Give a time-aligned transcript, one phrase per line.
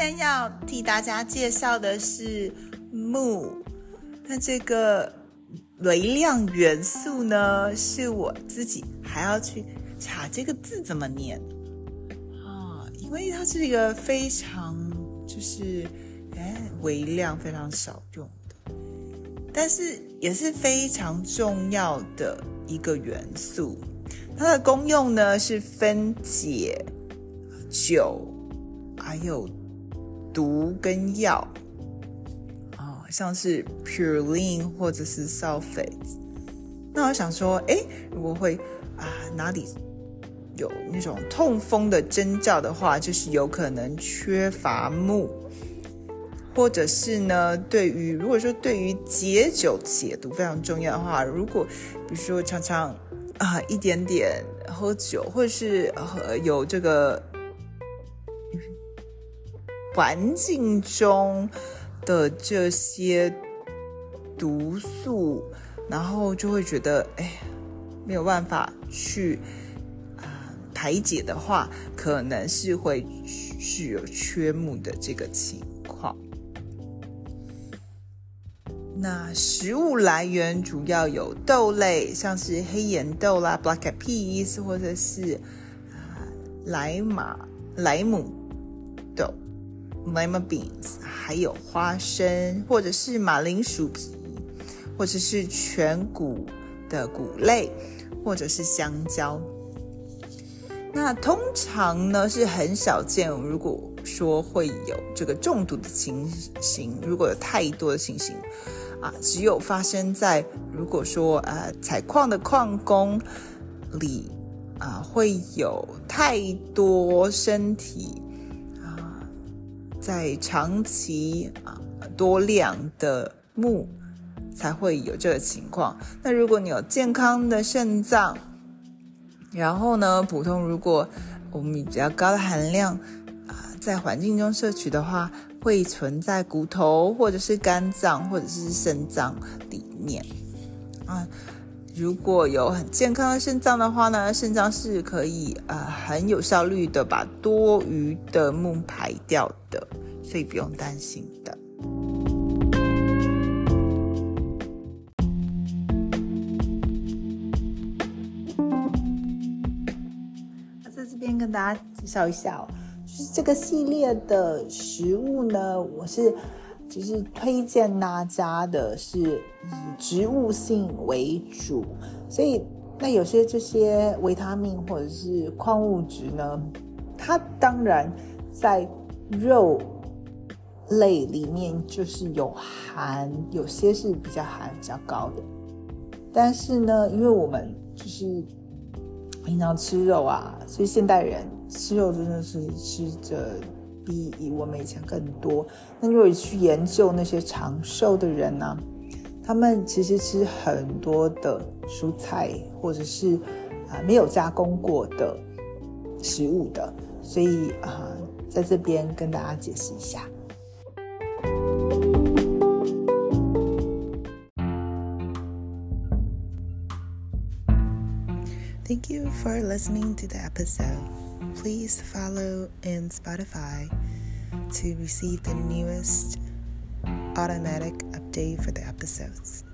[0.00, 2.52] 今天要替大家介绍的是
[2.92, 3.52] 钼。
[4.28, 5.12] 那这个
[5.78, 9.64] 微量元素呢，是我自己还要去
[9.98, 11.36] 查这个字怎么念
[12.46, 14.78] 啊，因为它是一个非常
[15.26, 15.84] 就是
[16.36, 18.72] 哎微量非常少用的，
[19.52, 23.76] 但是也是非常重要的一个元素。
[24.36, 26.86] 它的功用呢是分解
[27.68, 28.24] 酒，
[28.96, 29.50] 还有。
[30.38, 31.44] 毒跟药
[32.76, 36.16] 哦，像是 purine 或者是 sulfates。
[36.94, 37.76] 那我想说，哎，
[38.12, 38.54] 如果会
[38.96, 39.02] 啊
[39.34, 39.66] 哪里
[40.56, 45.28] 有那种痛风的征兆的话，就是有可能缺乏木，
[46.54, 51.66] 或者是呢，对于如果说对于解酒解毒非常重要的话，如果
[52.06, 52.94] 比如说常常
[53.38, 55.92] 啊一点点喝酒，或者是
[56.44, 57.20] 有这个。
[59.98, 61.50] 环境中
[62.06, 63.34] 的这些
[64.38, 65.42] 毒素，
[65.90, 67.32] 然后就会觉得，哎，
[68.06, 69.40] 没有办法去
[70.16, 73.04] 啊排解的话，可能是会
[73.58, 76.16] 是有缺木的这个情况。
[78.94, 85.40] 那食物来源主要有豆类，像是黑岩豆啦 （black peas） 或者是
[85.90, 86.22] 啊
[86.66, 87.36] 莱马
[87.74, 88.37] 莱姆。
[90.12, 94.10] Lima beans，还有花生，或者是马铃薯皮，
[94.96, 96.46] 或者是全谷
[96.88, 97.70] 的谷类，
[98.24, 99.40] 或者是香蕉。
[100.92, 106.28] 那通常呢是很少见，如果说会有这个中毒的情
[106.60, 108.34] 形，如果有太多的情形
[109.00, 113.20] 啊，只有发生在如果说呃采矿的矿工
[114.00, 114.30] 里
[114.78, 116.40] 啊，会有太
[116.74, 118.22] 多身体。
[120.00, 121.80] 在长期啊
[122.16, 123.88] 多量的木
[124.54, 125.96] 才会有这个情况。
[126.22, 128.36] 那如果你有健康的肾脏，
[129.52, 131.08] 然后呢，普通如果
[131.50, 132.94] 我们比较高的含量
[133.46, 135.30] 啊，在环境中摄取的话，
[135.62, 139.34] 会存在骨头或者是肝脏或者是肾脏
[139.70, 140.24] 里面
[141.06, 141.26] 啊。
[141.98, 149.84] 如果有很健康的肾脏的话呢，肾脏是可以呃很有效率的把多余的木排掉的，
[150.22, 151.58] 所以不用担心的。
[160.84, 162.68] 那在这边跟大家介绍一下哦，
[163.04, 166.32] 就是这个系列的食物呢，我是。
[166.88, 169.38] 其实推荐大家的是以
[169.98, 171.84] 植物性为主，
[172.28, 172.62] 所以
[172.98, 176.62] 那有些这些维他命或者是矿物质呢，
[177.16, 178.10] 它当然
[178.50, 178.88] 在
[179.30, 179.78] 肉
[180.90, 185.42] 类里面就是有含，有些是比较含比较高的。
[186.32, 188.42] 但是呢，因为我们就是
[189.44, 193.36] 平常吃肉啊，所以现代人吃肉真的是吃着。
[194.08, 195.66] 比以我们以前更多。
[196.00, 198.74] 那如果去研究那些长寿的人呢？
[199.44, 203.34] 他们其实吃很多的蔬菜，或者是
[203.88, 205.36] 啊没有加工过的
[206.22, 206.92] 食物的。
[207.22, 208.16] 所以啊，
[208.48, 210.22] 在这边跟大家解释一下。
[218.84, 221.27] Thank you for listening to the episode.
[221.58, 223.90] Please follow in Spotify
[224.72, 226.38] to receive the newest
[227.36, 229.64] automatic update for the episodes.